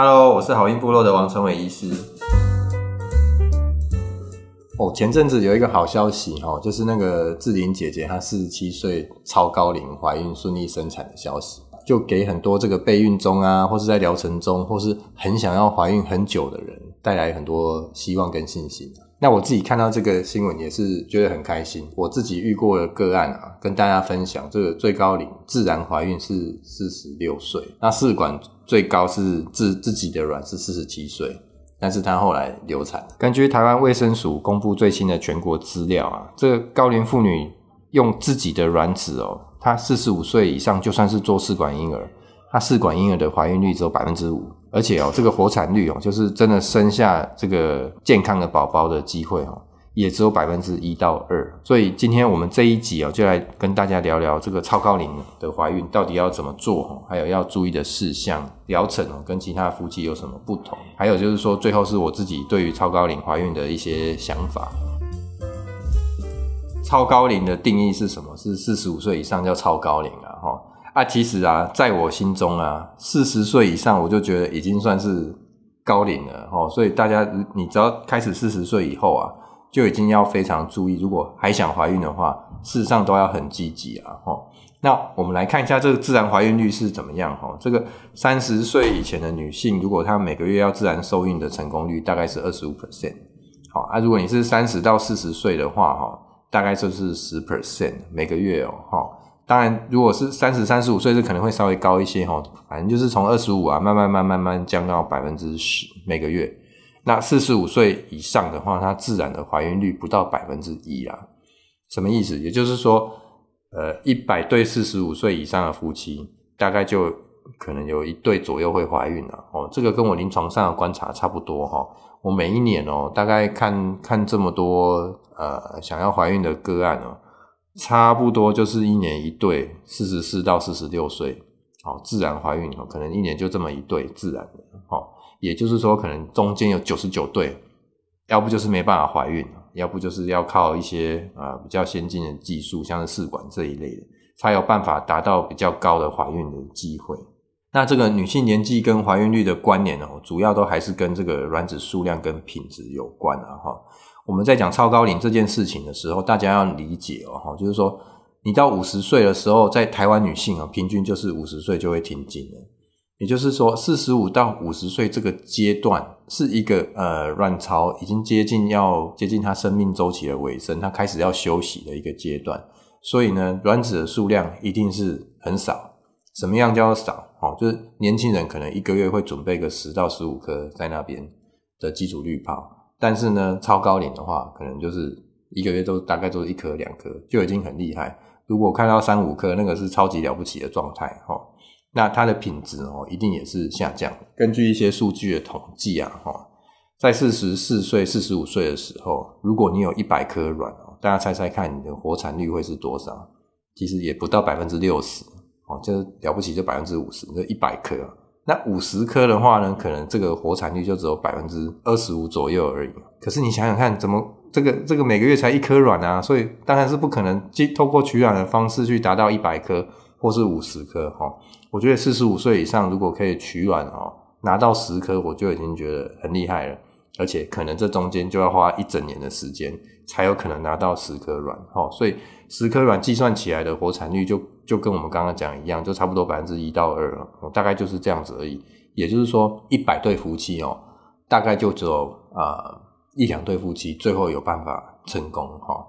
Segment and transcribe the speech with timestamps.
[0.00, 1.90] Hello，我是好运部落的王成伟医师。
[4.78, 18.88] 哦，前阵子有一个好消息哦，就是那个志玲姐姐她四十七岁超高龄怀孕顺利生产的消息，就给很多这个备孕中啊，或是在疗程中，或是很想要怀孕很久的人带来很多希望跟信心。
[19.18, 21.88] 那我自己看到这个新闻也是觉得很开心。
[21.96, 28.38] 我自己遇过的个案啊，跟大家分享，这个最高龄自然怀孕是四十六岁，那试管
[28.68, 31.40] 最高是自自己的卵是四十七岁，
[31.80, 33.02] 但是她后来流产。
[33.18, 37.50] 根据台湾卫生署公布最新的全国资料啊，这个高龄妇女
[37.92, 42.06] 用自己的卵子哦，她四十五岁以上就算是做试管婴儿，
[42.52, 44.44] 她试管婴儿的怀孕率只有百分之五。
[44.70, 49.58] 而且哦，这个活产率哦，就是真的生下这个健康的宝宝的机会哦，
[49.98, 51.60] 也只有百分之一到二。
[51.64, 60.78] 所以今天我们这一集哦，就来跟大家聊聊这个超高龄的怀孕到底要怎么做哦，还有要注意的事项、疗程哦，跟其他夫妻有什么不同？
[60.96, 64.68] 还有就是说，最后是我自己对于超高龄怀孕的一些想法。
[66.84, 68.36] 超高龄的定义是什么？
[68.36, 70.62] 是四十五岁以上叫超高龄啊，哈。
[70.94, 75.34] 啊，其实啊，在我心中啊，四十岁以上我就觉得已经算是
[75.82, 76.68] 高龄了哈。
[76.68, 79.26] 所以大家，你只要开始四十岁以后啊，
[79.70, 84.38] 就已经要非常注意，如果还想怀孕的话，事实上都要很积极啊哈。
[84.80, 87.56] 那我们来看一下这个自然怀孕率是怎么样哈。
[87.58, 93.14] 这个三十岁以前的女性，如果她每个月要自然受孕的成功率大概是二十五 percent。
[93.70, 99.10] 好啊，如果你是三十到四十岁的话哈，大概就是十 percent 每个月哦齁。
[99.46, 102.42] 当然，如果是三十、三十五岁，是可能会稍微高一些哈。
[102.68, 106.54] 反正就是从二十五啊，慢慢、慢、慢慢降到百分之十每个月。
[107.08, 111.18] 那四十五岁以上的话，它自然的怀孕率不到百分之一啊。
[111.88, 112.38] 什么意思？
[112.38, 113.10] 也就是说，
[113.70, 117.10] 呃，一百对四十五岁以上的夫妻，大概就
[117.56, 119.44] 可能有一对左右会怀孕了。
[119.52, 121.88] 哦，这个跟我临床上的观察差不多齁。
[122.20, 127.16] 我每一年哦，大概看看这么多呃想要怀孕的个案哦。
[127.78, 131.42] 差不多就是一年一对，四十四到四十六岁，
[131.82, 134.64] 好，自然怀孕哦，可能一年就这么一对自然的，
[135.40, 137.56] 也就是说，可能中间有九十九对，
[138.28, 144.02] 要不就是没办法怀孕，要不就是要靠一些啊比较先进的技术，像是试管这一类的，
[144.36, 147.16] 才有办法达到比较高的怀孕的机会。
[147.72, 153.78] 那这个女性年纪跟怀孕率的关联哦，主要都还是跟这个卵子数量跟品质有关啊，哈。
[154.26, 157.98] 我们在讲超高龄这件事情的时候，大家要理解哦哈，就是说，
[158.42, 162.58] 你到五十岁的时候，在台湾女性啊，平均就是五十岁就会停经了。
[163.18, 172.62] 也就是说，四十五到五十岁这个阶段是一个呃卵巢已经接近要接近它生命周期的尾声，它开始要休息的一个阶段。
[173.02, 175.94] 所以呢，卵子的数量一定是很少。
[176.34, 177.24] 什么样叫做少？
[177.40, 181.28] 哦，就是年轻人可能一个月会准备个十到十五颗在那边
[181.80, 182.68] 的基础滤泡。
[183.00, 185.16] 但是呢，超高龄的话，可能就是
[185.50, 188.16] 一个月都大概都是一颗两颗，就已经很厉害。
[188.46, 191.40] 如果看到三五颗，那个是超级了不起的状态哦。
[191.98, 194.12] 那它的品质哦，一定也是下降。
[194.36, 196.32] 根据一些数据的统计啊，齁，
[196.96, 203.28] 在四十四岁、四十五岁的时候，如果你有一百颗卵哦，大家猜猜看，你的活产率会是多少？
[203.74, 205.24] 其实也不到百分之六十
[205.66, 207.96] 哦，就了不起就百分之五十，就一百颗。
[208.46, 212.90] 那五十颗的话呢，可能这个活产率就只有百分之二十五左右而已。
[213.20, 216.22] 可是你想想看，怎么这个这个每个月才一颗卵啊？
[216.22, 217.42] 所以当然是不可能
[217.76, 219.84] 透过取卵的方式去达到一百颗
[220.18, 221.32] 或是五十颗哈。
[221.70, 224.12] 我觉得四十五岁以上如果可以取卵哦，
[224.42, 226.78] 拿到十颗，我就已经觉得很厉害了。
[227.18, 231.90] 而且可能这中间就要花一整年的时间才有可能拿到十颗卵哈。
[231.90, 232.14] 所以
[232.48, 234.40] 十颗卵计算起来的活产率就。
[234.68, 238.62] 就跟我们刚刚讲一样，就差不多百分之一到二了，大概就是这样子而已。
[238.92, 240.78] 也就是说，一百对夫妻哦，
[241.26, 242.78] 大概就只有啊、
[243.16, 245.82] 一两对夫妻最后有办法成功哈。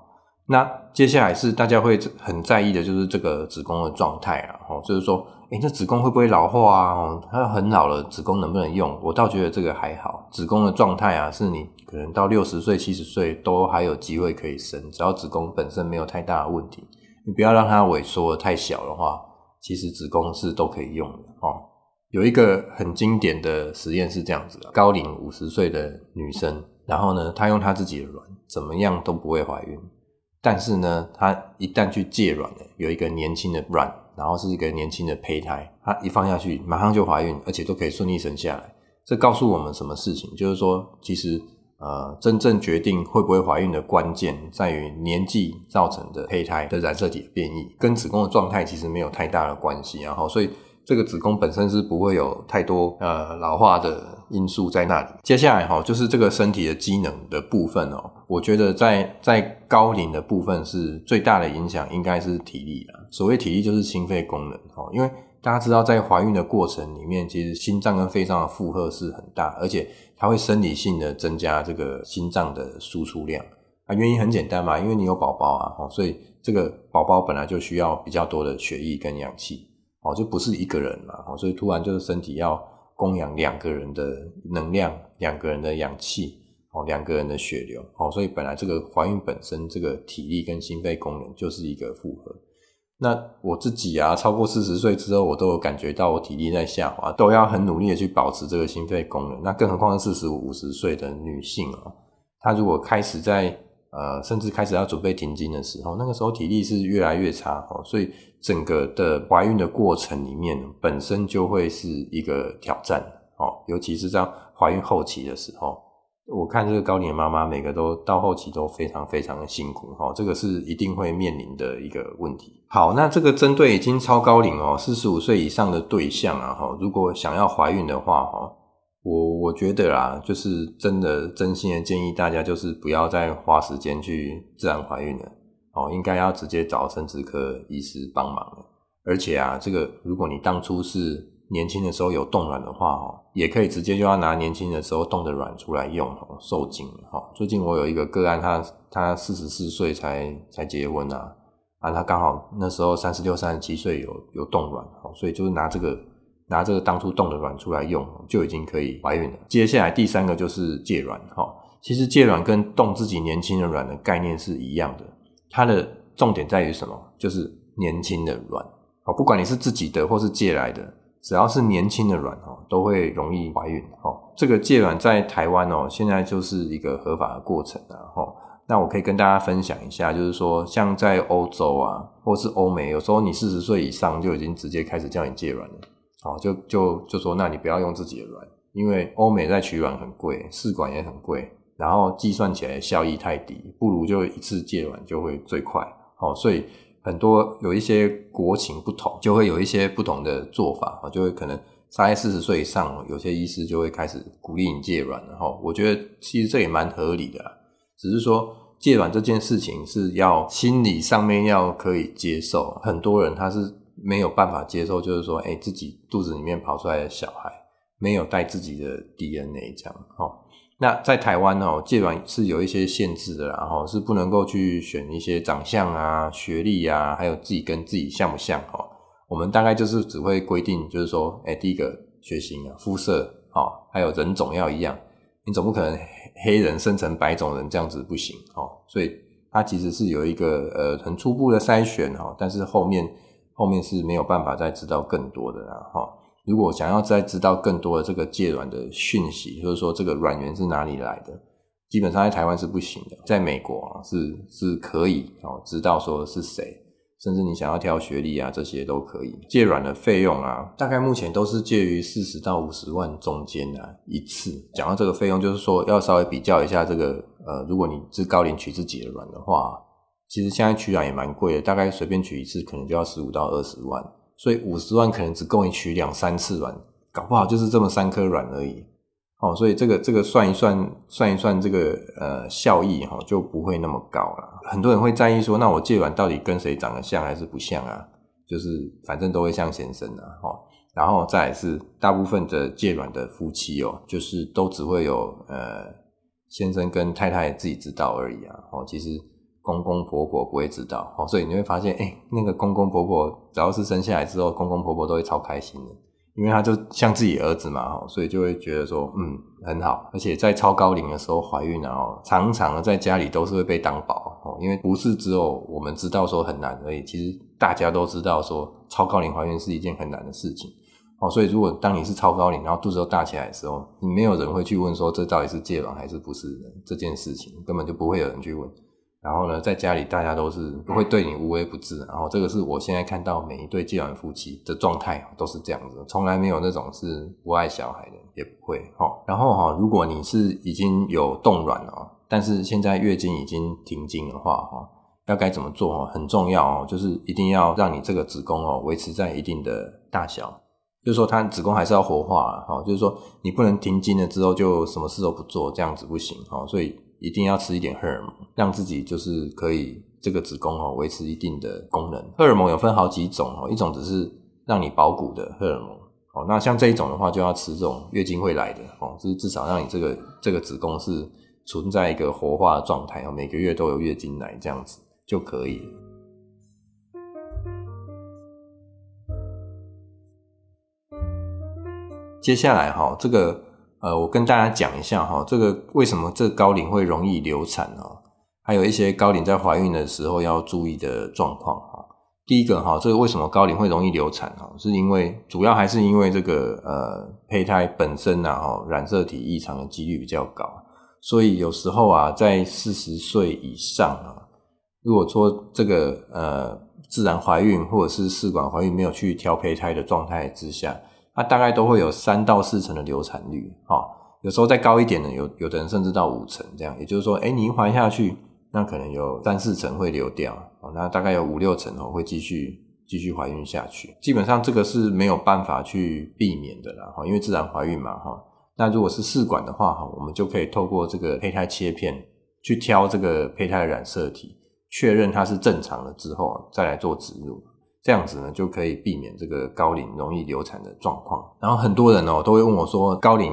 [0.51, 7.21] 那接下来是大家会很在意的，就是这个子宫的状态啊，哦就是说，诶，这子宫会不会老化啊？
[7.31, 8.99] 它很老了，子宫能不能用？
[9.03, 16.83] 我倒觉得这个还好，子宫的状态啊，是你可能到六十岁、七十岁都还有机会可以生，只要子宫本身没有太大的问题。
[17.27, 19.21] 你不要让它萎缩得太小的话，
[19.61, 21.61] 其实子宫是都可以用的哦。
[22.09, 29.79] 有一个很经典的实验是这样子的：高龄五十岁的女生，然后呢，她用她自己的卵，怎么样都不会怀孕。
[30.41, 38.73] 但是呢，她一旦去借卵了，有一个年轻的卵，然后是一个年轻的胚胎，她一放下去，马上就怀孕，而且都可以顺利生下来。
[39.05, 40.35] 这告诉我们什么事情？
[40.35, 41.41] 就是说，其实。
[41.81, 50.01] 呃，真正决定会不会怀孕的关键，在于年纪造成的胚胎的染色体的变异，跟子宫的状态其实没有太大的关系。
[50.01, 50.49] 然后，所以
[50.89, 55.07] 这个子宫本身是不会有太多呃老化的因素在那里。
[55.21, 63.07] 接下来哈，就是这个身体的机能的部分哦，我觉得在在高龄的部分是最大的影响，应该是体力了。
[63.11, 65.07] 所谓体力就是心肺功能哦，因为
[65.43, 69.87] 大家知道在怀孕的过程里面，其实心脏跟肺脏的负荷是很大，而且
[70.17, 73.45] 它会生理性的增加这个心脏的输出量
[73.85, 73.93] 啊。
[73.93, 79.68] 原因很简单嘛，因为你有宝宝啊，所以这个宝宝本来就需要比较多的血液跟氧气。
[80.01, 82.61] 哦，就不是一个人嘛，哦，所以突然就是身体要
[82.95, 84.03] 供养两个人的
[84.51, 86.37] 能量，两个人的氧气，
[86.71, 92.33] 哦，两个人的血流，哦，所以本来这个怀孕本身这个体力跟心肺功能就是一个负荷。
[93.01, 99.41] 那我自己啊，超过四十岁之后，我都有感觉到我体力在下滑，都要很努力的去保持这个心肺功能。
[99.41, 101.91] 那更何况是四十五、五十岁的女性啊，
[102.41, 103.57] 她如果开始在
[103.91, 108.11] 呃，甚至开始要准备停经的时候，那个时候体力是越来越差哦，所以
[108.41, 113.01] 整个的怀孕的过程里面，本身就会是一个挑战
[113.37, 114.25] 哦，尤其是在
[114.57, 115.81] 怀孕后期的时候，
[116.27, 122.63] 我看这个高龄妈妈，每个都到后期都非常非常的辛苦哦，这个是一定会面临的一个问题。
[122.67, 128.55] 好，那这个针对已经超高龄哦，四十五岁以上的对象啊，哈，如果想要怀孕的话，哈。
[129.01, 135.25] 我我觉得啦，就是真的真心的建议大家，就是不要再花时间去自然怀孕了
[135.85, 138.65] 哦，应该要直接找生殖科医师帮忙了。
[139.05, 147.31] 而且啊，这个如果你当初是年轻的时候有冻卵的话哦，也可以直接就要拿年轻的时候冻的卵出来用哦，受精了哦。
[147.33, 151.35] 最近我有一个个案，他他四十四岁才才结婚啊，
[151.79, 155.97] 啊，他刚好那时候三十六、三十七岁有有冻卵哦，所以就是拿这个。
[156.51, 159.37] 拿这个当初冻的卵出来用，就已经可以怀孕了。
[159.47, 161.47] 接下来第三个就是借卵，哈，
[161.79, 165.03] 其实借卵跟冻自己年轻的卵的概念是一样的，
[165.49, 166.95] 它的重点在于什么？
[167.17, 168.65] 就是年轻的卵，
[169.05, 170.81] 哦，不管你是自己的或是借来的，
[171.21, 174.17] 只要是年轻的卵，哦，都会容易怀孕，哦。
[174.35, 178.35] 这个借卵在台湾哦，现在就是一个合法的过程啊，哈。
[178.67, 185.75] 那我可以跟大家分享一下，就是说，像在欧洲啊，或是欧美，有时候你四十岁以上就已经直接开始叫你借卵了。
[186.21, 195.81] 好，就就就说，那你不要用自己的卵，因为欧美在取卵很贵，试管也很贵，然后计算起来效益太低，不如就一次借卵就会最快。
[196.17, 196.65] 好，所以
[197.01, 201.57] 很多有一些国情不同，就会有一些不同的做法，就会可能
[201.89, 207.39] 在四十岁以上，有些医师就会开始鼓励你借卵，然后我觉得其实这也蛮合理的，
[207.97, 213.75] 只是说借卵这件事情是要心理上面要可以接受，很多人他是。
[214.01, 217.51] 没有办法接受，就是说，哎，自己肚子里面跑出来的小孩
[217.97, 220.39] 没有带自己的 DNA，这样，哦。
[220.81, 228.85] 那在台湾哦，借卵是有一些限制的，然后是不能够去选一些长相啊、学历啊，还有自己跟自己像不像，哦。
[229.27, 233.23] 我们大概就是只会规定，就是说，哎，第一个血型啊、肤色，
[233.53, 234.97] 哦，还有人种要一样，
[235.45, 235.99] 你总不可能
[236.45, 238.69] 黑人生成白种人这样子不行，哦。
[238.87, 239.11] 所以
[239.51, 243.07] 它其实是有一个呃很初步的筛选，哈，但是后面。
[243.59, 246.09] 后面是没有办法再知道更多的啦，哈。
[246.45, 251.39] 如果想要再知道更多的这个借卵的讯息，就是说这个卵源是哪里来的，
[251.89, 254.17] 基本上在台湾是不行的，在美国啊是
[254.49, 256.75] 是可以哦，知道说是谁，
[257.21, 259.37] 甚至你想要挑学历啊这些都可以。
[259.49, 264.51] 借卵的费用啊，大概目前都是介于四十到五十万中间啊一次。
[264.73, 269.79] 讲到这个费用，就是说要稍微比较一下这个呃，如果你是高龄取自己的卵的话。
[270.31, 273.99] 其实现在取卵也蛮贵的，大概随便取一次可能就要十五到二十万，
[274.39, 276.73] 所以五十万可能只够你取两三次卵，
[277.11, 278.85] 搞不好就是这么三颗卵而已。
[279.41, 284.61] 哦，所以这个这个算一算算一算这个呃效益哈就不会那么高了。
[284.63, 288.07] 很多人会在意说，那我借卵到底跟谁长得像还是不像啊？
[288.47, 288.69] 就是
[289.05, 290.57] 反正都会像先生啊，哈。
[290.93, 295.83] 然后再来是大部分的借卵的夫妻哦，就是都只会有呃
[296.47, 298.55] 先生跟太太自己知道而已啊。
[298.71, 299.09] 哦，其实。
[299.69, 305.91] 公公婆婆不会知道，哦，所以你会发现，哎，那个公公婆婆只要是生下来之后，公公婆婆都会超开心的，
[306.35, 310.09] 因为他就像自己儿子嘛，哈，所以就会觉得说，嗯，很好。
[310.13, 320.71] 而且在超高龄的时候怀孕，然后常常在家里都是会被当宝，哦，因为不是只有我们知道说很难而已，其实大家都知道说超高龄怀孕是一件很难的事情，
[321.19, 328.69] 哦，所以如果当你是超高龄，然后肚子都大起来的时候，你没有人会去问说这到底是借卵还是不是的这件事情，根本就不会有人去问。
[329.21, 339.11] 然后呢，在家里大家都是不会对你无微不至，然后这个是我现在看到每一对借卵夫妻的状态都是这样子，从来没有那种是不爱小孩的，也不会哈。
[339.27, 344.89] 然后哈，如果你是已经有冻卵了，但是现在月经已经停经的话哈，
[345.27, 346.11] 要该怎么做哈？
[346.13, 350.61] 很重要哦，就是一定要让你这个子宫哦维持在一定的大小
[351.03, 362.23] 就是说它子宫还是要活化哈，就是说你不能停经了之后就什么事都不做，这样子不行哈，所以一定要吃一点荷尔蒙，让自己就是可以这个子宫哦维持一定的功能。
[362.37, 364.31] 荷尔蒙有分好几种哦，一种只是
[364.65, 365.89] 让你保骨的荷尔蒙
[366.33, 371.27] 哦，那像这一种的话就要吃这种月经会来的哦，就是至少让你这个这个子宫是
[371.65, 375.81] 存在一个活化的状态哦，每个月都有月经来这样子就可以。
[382.41, 383.61] 接下来哈，这个
[384.01, 388.03] 呃，我跟大家讲一下哈，这个为什么这高龄会容易流产呢？
[388.63, 392.05] 还有一些高龄在怀孕的时候要注意的状况哈。
[392.45, 394.71] 第一个哈，这个为什么高龄会容易流产啊？
[394.77, 400.65] 是因为主要还是因为这个呃胚胎本身啊哈染色体异常的几率比较高，
[401.21, 404.47] 所以有时候啊在四十岁以上啊，
[405.03, 406.79] 如果说这个呃
[407.09, 410.97] 自然怀孕或者是试管怀孕没有去挑胚胎的状态之下。
[411.39, 414.05] 它大概都会有三到四成的流产率，哈，
[414.41, 416.93] 有时候再高一点的，有有的人甚至到五成这样。
[416.99, 418.35] 也就是说，诶，你一怀下去，
[418.73, 422.77] 那可能有三四成会流掉，哦那大概有五六成哦会继续
[423.07, 424.13] 继续怀孕下去。
[424.21, 428.43] 基本上这个是没有办法去避免的啦，哈，因为自然怀孕嘛，哈。
[428.75, 432.21] 那如果是试管的话，哈，我们就可以透过这个胚胎切片
[432.61, 434.57] 去挑这个胚胎染色体，
[434.91, 437.63] 确认它是正常的之后，再来做植入。
[438.01, 441.43] 这样子呢，就可以避免这个高龄容易流产的状况。
[441.59, 443.51] 然后很多人哦都会问我说，高龄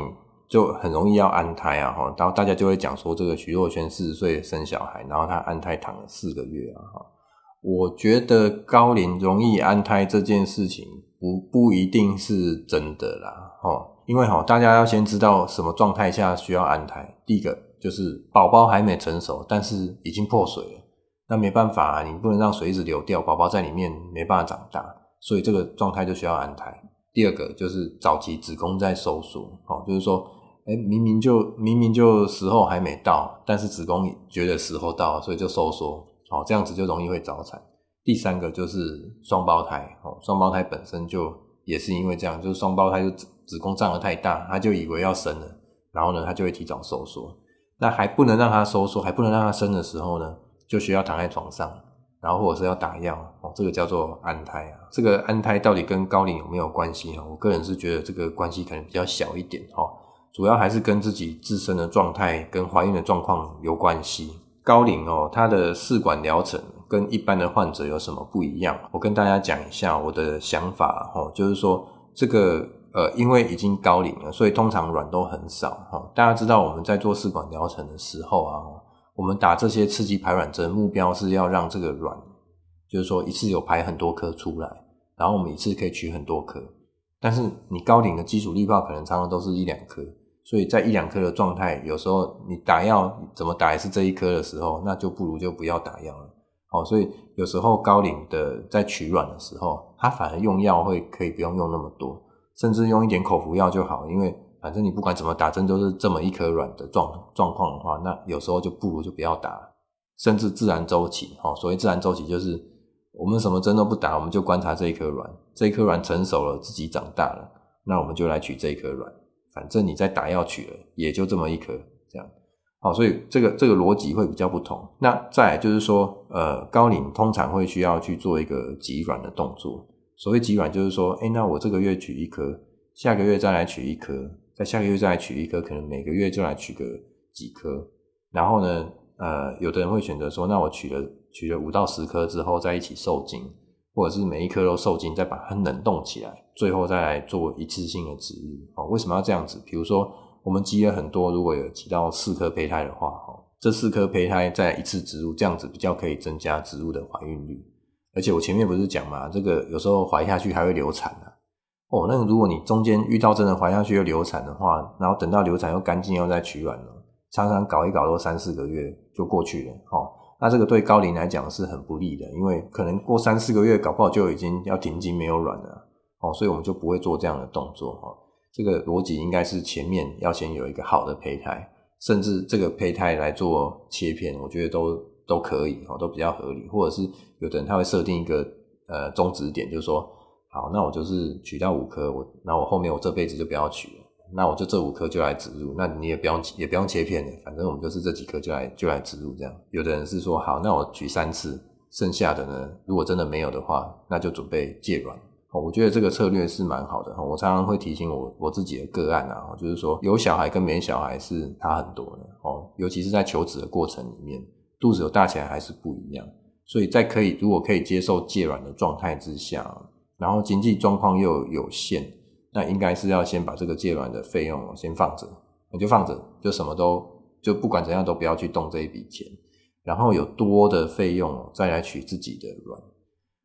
[0.48, 2.14] 就很容易要安胎啊，哈。
[2.16, 7.06] 然后大家就会讲说，这个徐若瑄四十岁生小孩，然后她安胎躺了四个月啊，哈。
[7.62, 10.86] 我觉得高龄容易安胎这件事情
[11.18, 13.88] 不不一定是真的啦，哈。
[14.06, 17.16] 因为哈，大家要先知道什么状态下需要安胎。
[17.26, 20.80] 第一个就是宝宝还没成熟，但是已经破水了。
[21.28, 24.84] 那没办法啊，你不能让水一直流掉，宝宝在里面没办法长大，
[25.20, 26.72] 所以这个状态就需要安胎。
[27.12, 30.24] 第二个就是早期子宫在收缩，哦，就是说，
[30.66, 37.60] 哎，明明就明明就时候还没到，但是子宫觉得时候到了，所以就收缩，哦，这样子就容易会早产。
[38.04, 38.78] 第三个就是
[39.24, 45.46] 双胞胎，哦，双胞胎本身就也是因为这样，就是双胞胎就子子宫胀得太大，他就以为要生了，
[45.92, 47.36] 然后呢，他就会提早收缩。
[47.78, 50.36] 那还不能让他收缩，还不能让他生的时候呢，
[50.68, 51.70] 就需要躺在床上，
[52.20, 54.78] 然后或者是要打药哦，这个叫做安胎啊。
[54.90, 57.24] 这个安胎到底跟高龄有没有关系啊？
[57.28, 59.88] 我个人是觉得这个关系可能比较小一点哈，
[60.32, 64.38] 主要还是跟自己自身的状态跟怀孕的状况有关系。
[64.64, 68.76] 高龄哦，它的试管疗程跟一般的患者有什么不一样？
[68.90, 76.10] 我跟大家讲一下我的想法哈，就是说这个呃，因为已经高龄了，所以通常卵都很少哈。
[76.14, 78.75] 大家知道我们在做试管疗程的时候啊。
[79.16, 82.14] 我们打这些刺激排卵针，目标是要让这个卵，
[82.86, 84.70] 就是说一次有排很多颗出来，
[85.16, 86.62] 然后我们一次可以取很多颗。
[87.18, 90.02] 但是你高龄的基础滤泡可能常常都是一两颗，
[90.44, 96.30] 所以在一两颗的状态，有时候你打药怎么打也是这一颗的时候，那就不如就不要打药了。
[96.72, 102.22] 哦，所以有时候高龄的在取卵的时候，他反而用药会可以不用用那么多，
[102.54, 104.38] 甚至用一点口服药就好，因为。
[104.66, 109.60] 反正你不管怎么打针都是这么一颗卵的状状况的话，那有时候就不如就不要打，
[110.18, 112.60] 甚至自然周期，哈，所谓自然周期就是
[113.12, 117.48] 我们什么针都不打，我们就观察这一颗卵，这一颗卵成熟了，自己长大了，
[117.84, 119.12] 那我们就来取这一颗卵。
[119.54, 121.72] 反正你在打药取了，也就这么一颗，
[122.10, 122.28] 这样，
[122.80, 124.84] 好，所以这个这个逻辑会比较不同。
[124.98, 129.86] 那再就是说，呃，高龄通常会需要去做一个挤卵的动作。
[130.16, 132.58] 所谓挤卵就是说，哎，那我这个月取一颗，
[132.94, 134.12] 下个月再来取一颗。
[134.56, 136.82] 在下个月再来取一颗，可能每个月就来取个
[137.34, 137.86] 几颗，
[138.32, 143.42] 然后呢，呃，有的人会选择说，那我取了取了五到十颗之后，再一起受精，
[143.94, 148.56] 或者是每一颗都受精，再把它冷冻起来，最后再来做一次性的植入。
[148.76, 149.62] 哦，为什么要这样子？
[149.66, 150.10] 比如说，
[150.42, 157.62] 我们积了很多，如果有挤到四颗胚胎的话，哈，这四颗胚胎再一次植入，这样子比较可以增加植入的怀孕率。
[158.14, 161.25] 而且我前面不是讲嘛，这个有时候怀下去还会流产啊。
[161.88, 166.84] 哦，那如果你中间遇到真的怀下去又流产的话，然后等到流产又干净又再取卵了，
[167.30, 169.72] 常常搞一搞都三四个月就过去了。
[169.92, 175.86] 哦，那这个对高龄来讲是很不利的，因为可能过三四个月搞不好就已经要停经没有卵了。
[176.20, 177.92] 哦，所以我们就不会做这样的动作。
[178.02, 178.18] 哦，
[178.52, 186.66] 这个逻辑应该是前面要先有一个好的胚胎，甚至这个胚胎来做切片，我觉得都都可以，哦，都比较合理。
[186.68, 188.44] 或者是有的人他会设定一个
[188.88, 190.04] 呃终止点，就是说。
[190.56, 199.54] 好，那我就是取掉五颗，我那我后面我这辈子就不要取了，那我就这五颗就来植入，那你也不用也不用切片的，反正我们就是这几颗就来就来植入这样。
[199.70, 205.14] 有的人是说，好，那我取三次，剩下的呢，如果真的没有的话，那就准备借卵。
[205.52, 207.14] 我觉得这个策略是蛮好的。
[207.22, 214.42] 我常常会提醒我我自己的个案啊，就是说有小孩跟没小孩是差很多的哦，尤其是在求子的过程里面，
[214.80, 216.26] 肚子有大起来还是不一样。
[216.64, 219.62] 所以在可以如果可以接受借卵的状态之下，
[220.18, 222.10] 然后经济状况又有限，
[222.52, 225.26] 那应该是要先把这个借卵的费用先放着，
[225.72, 227.04] 你就放着，就什么都
[227.42, 229.26] 就不管怎样都不要去动这一笔钱，
[229.82, 232.80] 然后有多的费用再来取自己的卵。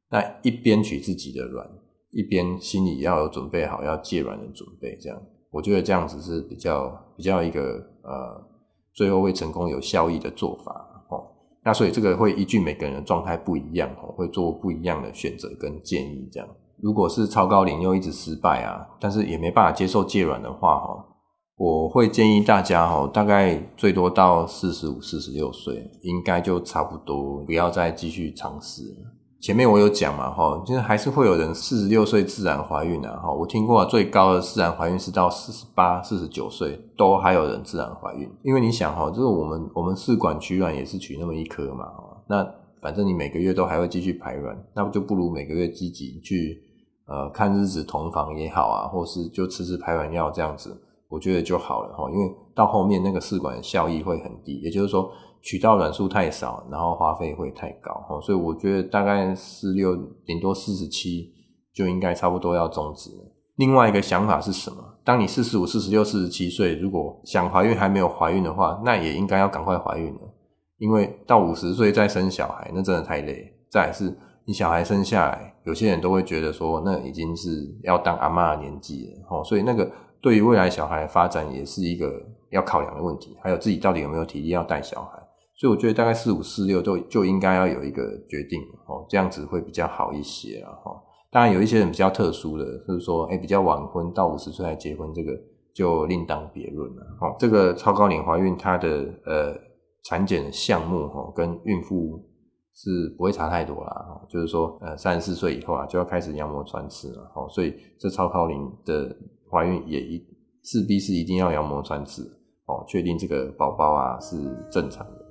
[0.09, 1.69] 那一边取自己的卵，
[2.11, 8.41] 一边心里要有准备好要借卵的准备，这样我觉得这样子是比较比较一个呃，
[8.93, 11.27] 最后会成功有效益的做法哦。
[11.63, 16.27] 那所以这个会依据每个人的状态不一样哦，会做不一样的选择跟建议。
[16.31, 16.49] 这样，
[16.81, 21.05] 如果是超高龄又一直失败啊，但是也没办法接受借卵的话哈，
[21.57, 28.83] 我会建议大家哈，大概最多到四十五、四十六岁，应该就差不多，不要再继续尝试。
[29.39, 41.85] 前面我有讲嘛，哈，就是还是会有人四十六岁自然怀孕啊，哈，我听过最高的自然怀孕是到四十八、四十九岁都还有人自然怀孕，因为你想哈，就是我们我们试管取卵也是取那么一颗嘛，
[42.27, 42.47] 那
[42.81, 46.61] 反正你每个月都还会继续排卵，那不就不如每个月积极去
[47.11, 50.75] 呃看日子同房也好啊，或是就吃吃排卵药这样子，
[51.09, 55.11] 我觉得就好了哈，因为到后面那个试管效益会很低，也就是说。
[55.43, 61.33] 取到卵数太少，然后花费会太高，所以我觉得大概四六顶多四十七
[61.73, 63.23] 就应该差不多要终止了。
[63.55, 64.77] 另外一个想法是什么？
[65.03, 70.19] 当你四十五、四十六、四十七岁，如果想怀孕还没有怀孕的话，那也应该要赶快怀孕了，
[70.77, 73.51] 因为到五十岁再生小孩，那真的太累。
[73.71, 74.15] 再来是
[74.45, 77.49] 你小孩生下来，有些人都会觉得说，那已经是
[77.83, 85.19] 要当阿嬷的年纪了，所以那个对于未来小孩的发展也是一个要考量的问题，还有自己到底有没有体力要带小孩。
[85.55, 90.91] 所以我觉得大概四五四六就就应该要有一个决定哦，这样子会比较好一些啊哈。
[91.29, 95.31] 当然有一些人比较特殊的，就是说哎比较晚婚到五十岁才结婚，这个
[95.73, 97.35] 就另当别论了哈。
[97.37, 99.53] 这个超高龄怀孕它的呃
[100.03, 102.19] 产检项目哈跟孕妇
[102.83, 109.15] 是不会差太多啦，就是说呃三十四岁以后啊就要开始羊膜穿刺了哈，所以这超高龄的
[109.51, 110.25] 怀孕也一
[110.63, 112.23] 势必是一定要羊膜穿刺
[112.65, 114.35] 哦，确定这个宝宝啊是
[114.71, 115.21] 正常的。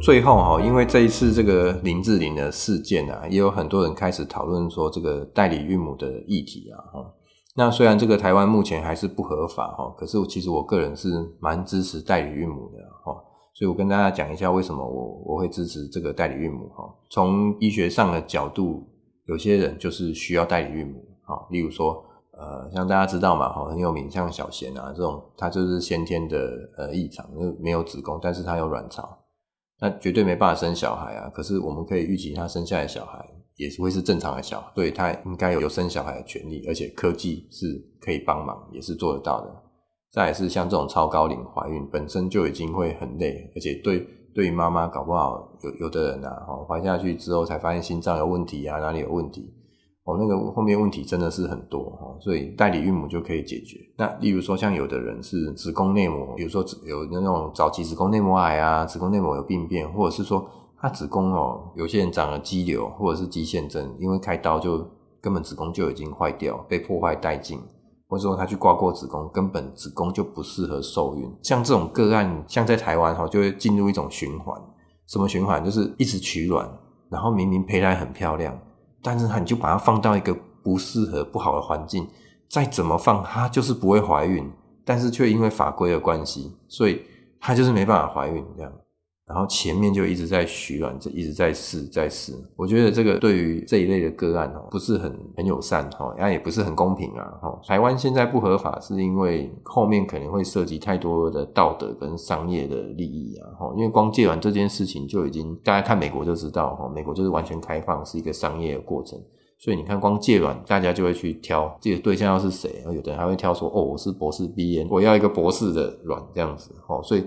[0.00, 6.74] 最后哈，因为这一次这个林志玲的事件啊，也有很多人开始讨论说这个代理孕母的议题啊。
[6.92, 7.14] 哈，
[7.54, 13.12] 那虽然这个台湾目前还是不合法哈，可是我其实我个人是蛮支持代理孕母的哈。
[13.54, 16.84] 所以我跟大家讲一下为什么我我会支持这个代理孕母哈。
[17.10, 18.88] 从医学上的角度，
[19.26, 29.18] 有些人就是需要代理孕母啊，例如说呃，像大家知道嘛哈，很有名像小贤啊这种，他就是先天的呃异常，就没有子宫，但是他有卵巢。
[29.78, 31.28] 那绝对没办法生小孩啊！
[31.34, 33.18] 可是我们可以预期，他生下来的小孩
[33.62, 37.66] 也是会是正常的小孩，所以他应该有生小孩的权利，而且科技是
[38.00, 39.62] 可以帮忙，也是做得到的。
[40.12, 49.54] 再来是像这种超高龄怀孕，本身就已经会很累，而且对对于妈妈搞不好有有的人啊，怀下去之后才发现心脏有问题啊，哪里有问题。
[50.04, 53.78] 哦，那个后面问题真的是很多哈，所以代理孕母就可以解决。
[53.96, 60.44] 那例如说，像有的人是子宫内膜，比如说有那种早期子宫内膜癌啊，子宫内膜有病变，或者是说
[60.82, 64.84] 她子宫哦，有些人长了肌瘤或者是肌腺症，因为开刀就
[65.20, 67.60] 根本子宫就已经坏掉，被破坏殆尽，
[68.08, 71.32] 或者说他去刮过子宫，根本子宫就不适合受孕。
[71.40, 74.60] 像这种个案，像在台湾哈，就会进入一种循环。
[75.06, 75.64] 什么循环？
[75.64, 76.68] 就是一直取卵，
[77.08, 78.58] 然后明明胚胎很漂亮。
[79.00, 82.08] 但是你就把它放到一个不适合、不好的环境，
[82.48, 84.50] 再怎么放，它就是不会怀孕。
[84.84, 87.02] 但是却因为法规的关系，所以
[87.38, 88.72] 它就是没办法怀孕这样。
[89.32, 92.34] 然后前面就一直在许卵，这一直在试，在试。
[92.54, 97.58] 我觉得这个对于这一类的个案哦，不是很很友善哈，然后也不是很公平啊哈。
[97.66, 103.72] 台湾现在不合法，是因为后面可能会涉及太多的道德跟商业的利益啊哈。
[103.74, 109.18] 因为光借卵这件事情就已经，大家看美国就知道哈，美国就是完全开放，是一个商业的过程。
[109.56, 117.24] 所以你看，光借卵，大家就会去挑这个对象要是谁，有的人还会挑说，哦，我是博士毕业，我要一个博士的卵这样子哈，所以。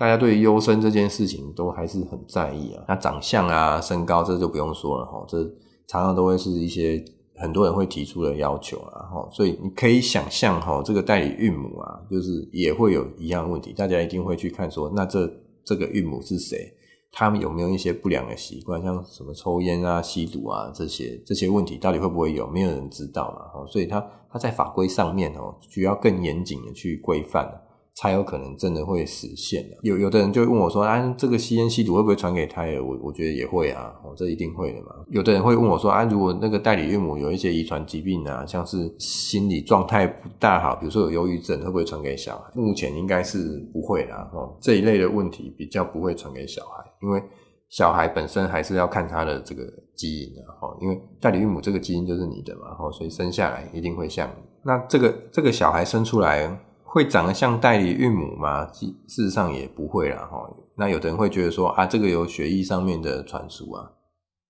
[0.00, 5.44] 大家对于优生这件事情都还是很在意啊，那长相啊、身高这就不用说了哈，这
[5.86, 7.04] 常常都会是一些
[7.36, 15.30] 很多人会提出的要求啊哈，所以你可以想象哈，这个代理孕母啊，就是也会有一样问题，大家一定会去看说，那这
[15.62, 16.72] 这个孕母是谁？
[17.12, 22.46] 他们有没有一些不良的习惯，像什么抽烟啊、吸毒啊这些这些问题，到底会不会有？
[22.46, 27.46] 没有人知道嘛哈，所以他他在法规上面哦，需要更严谨的去规范。
[27.94, 29.76] 才有可能真的会实现的。
[29.82, 34.94] 有有的人就问我说：“啊，这个吸烟吸毒会不会传给胎儿？”我我觉得也会啊，哦，这一定会的嘛。
[35.08, 47.22] 有的人会问我说：“啊，如果那个代理孕母有一些遗传疾病啊，像是心理状态不大好，比如说有忧郁症，会不会传给小孩？”目前应该是不会啦，哦，这一类的问题比较不会传给小孩，因为
[47.68, 54.30] 小孩本身还是要看他的这个基因的，哦，因为代理孕母这个基因就是你的嘛，哦，所以生下来一定会像。
[54.62, 56.58] 那这个这个小孩生出来。
[56.92, 58.66] 会长得像代理孕母吗？
[58.72, 60.50] 事实上也不会啦，哈。
[60.74, 63.92] 那有的人会觉得说啊，这个有血液上面的传输啊，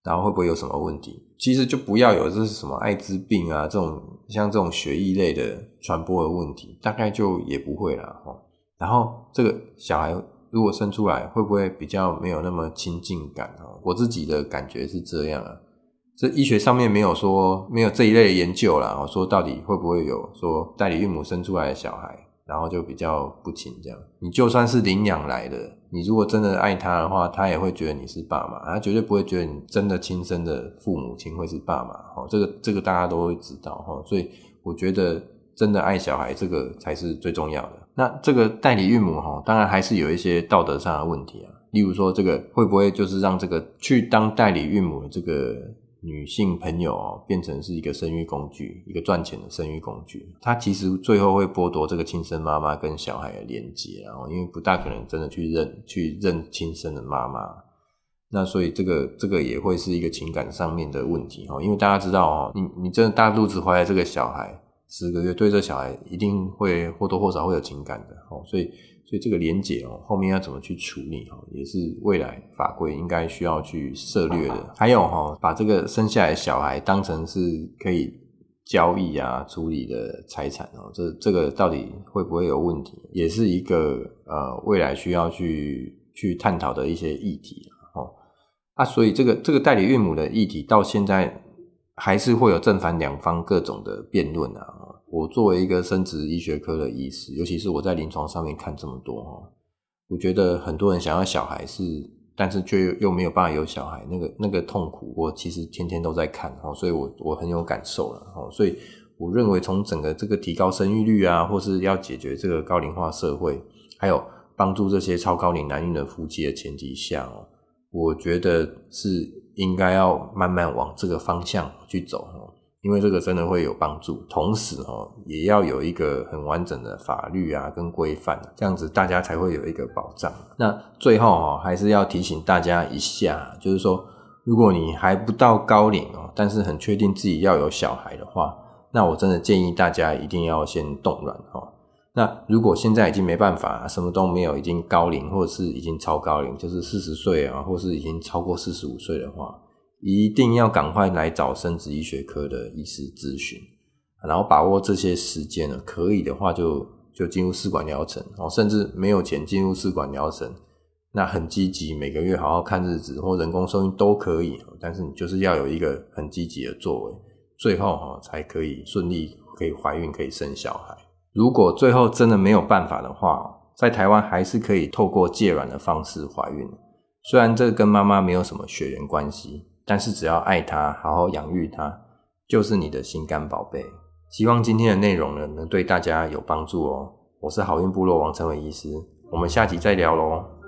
[0.03, 1.23] 然后会不会有什么问题？
[1.39, 8.35] 其实就不要有这是什么艾滋病啊这种像这种血液类的传播的问题，大概就也不会啦，哈。
[8.79, 10.17] 然后这个小孩
[10.51, 13.69] 如果生出来，会不会比较没有那么亲近感啊？
[13.83, 15.53] 我自己的感觉是这样啊。
[16.17, 22.19] 这医学上面没有说没有这一类的研究啦，说到底会不会有说代理孕母生出来的小孩？
[22.51, 25.57] 然后就比较不亲这样，你就算是领养来的，
[25.91, 31.95] 你如果真的爱他的话，他也会觉得你是爸妈，他绝对不会觉得你真的亲生的父母亲会是爸妈。
[32.17, 34.29] 哦，这个这个大家都会知道哈，所以
[34.65, 35.23] 我觉得
[35.55, 37.73] 真的爱小孩这个才是最重要的。
[37.95, 45.55] 那这个代理孕母哈，当然还是有一些道德上的问题啊，例如说这个会不会就是让这个去当代理孕母的这个。
[46.03, 50.35] 女性朋友哦，变成是一个生育工具，一个赚钱的生育工具。
[50.41, 57.41] 她其实最后会剥夺这个亲生妈妈跟小孩的连接，然后因为不大可能真的去认去认亲生的妈妈。
[58.33, 64.57] 那所以这个这个也会是一个情感上面的问题哦，因为大家知道哦，你你真的大肚子怀了这个小孩
[64.91, 68.71] 十个月，对这小孩一定会或多或少会有情感的哦，所以。
[69.07, 74.73] 所以这个连结哦，后面要怎么去处理哦，也是未来法规应该需要去涉猎的。
[74.77, 77.41] 还有哈，把这个生下来小孩当成是
[77.81, 78.15] 可以
[78.65, 88.15] 交易啊处理的财产哦，这这个到底会不会有问题，也是一个呃未来需要去去探讨的一些议题哦。
[88.75, 91.43] 啊，所以这个这个代理孕母的议题到现在
[91.97, 94.77] 还是会有正反两方各种的辩论啊。
[95.11, 99.51] 我作为一个生殖医学科的医师，尤其是我在临床上面看这么多哈，
[100.09, 101.83] 我觉得很多人想要小孩是，
[102.37, 108.79] 但是却又没有办法有小孩，那个那个痛苦，我其实天天都在看哈，所以我我很有感受了哈，所以
[109.19, 113.61] 我认为从整个这个提高生育率啊，或是要解决这个高龄化社会，
[113.99, 114.23] 还有
[114.55, 117.49] 帮助这些超高龄难孕的夫妻的前提下哦，
[117.91, 122.55] 我觉得是应该要慢慢往这个方向去走哈。
[122.83, 130.33] 因为这个真的会有帮助，同时哦，也要有一个很完整的法律啊跟规范，这样子大家才会有一个保障。
[130.57, 134.03] 那最后哦，还是要提醒大家一下，就是说，
[134.45, 138.57] 如果你还不到高龄哦，但是很确定自己要有小孩的话，
[138.93, 141.69] 那我真的建议大家一定要先冻卵哦。
[142.15, 149.55] 那如果现在已经没办法，什么都没有，已经高龄或者是已经超高龄，就是四十岁啊，或是已经超过四十五岁的话。
[150.01, 153.61] 一定要赶快来找生殖医学科的医师咨询，
[154.27, 160.55] 然后把握这些时间呢，可以的话就就进入试管疗程哦，甚至没有钱进入试管疗程，
[161.13, 167.15] 那很积极，每个月好好看日子或人工受孕都可以，但是你就是要有一个很积极的作为，
[167.59, 170.97] 最后哈才可以顺利可以怀孕可以生小孩。
[171.35, 176.67] 如果最后真的没有办法的话，在台湾还是可以透过借卵的方式怀孕，
[177.25, 179.67] 虽然这跟妈妈没有什么血缘关系。
[179.91, 181.93] 但是只要爱他，好好养育他，
[182.47, 183.85] 就是你的心肝宝贝。
[184.31, 187.13] 希望今天的内容呢，能对大家有帮助哦。
[187.41, 188.89] 我是好运部落王成伟医师，
[189.33, 190.60] 我们下集再聊喽。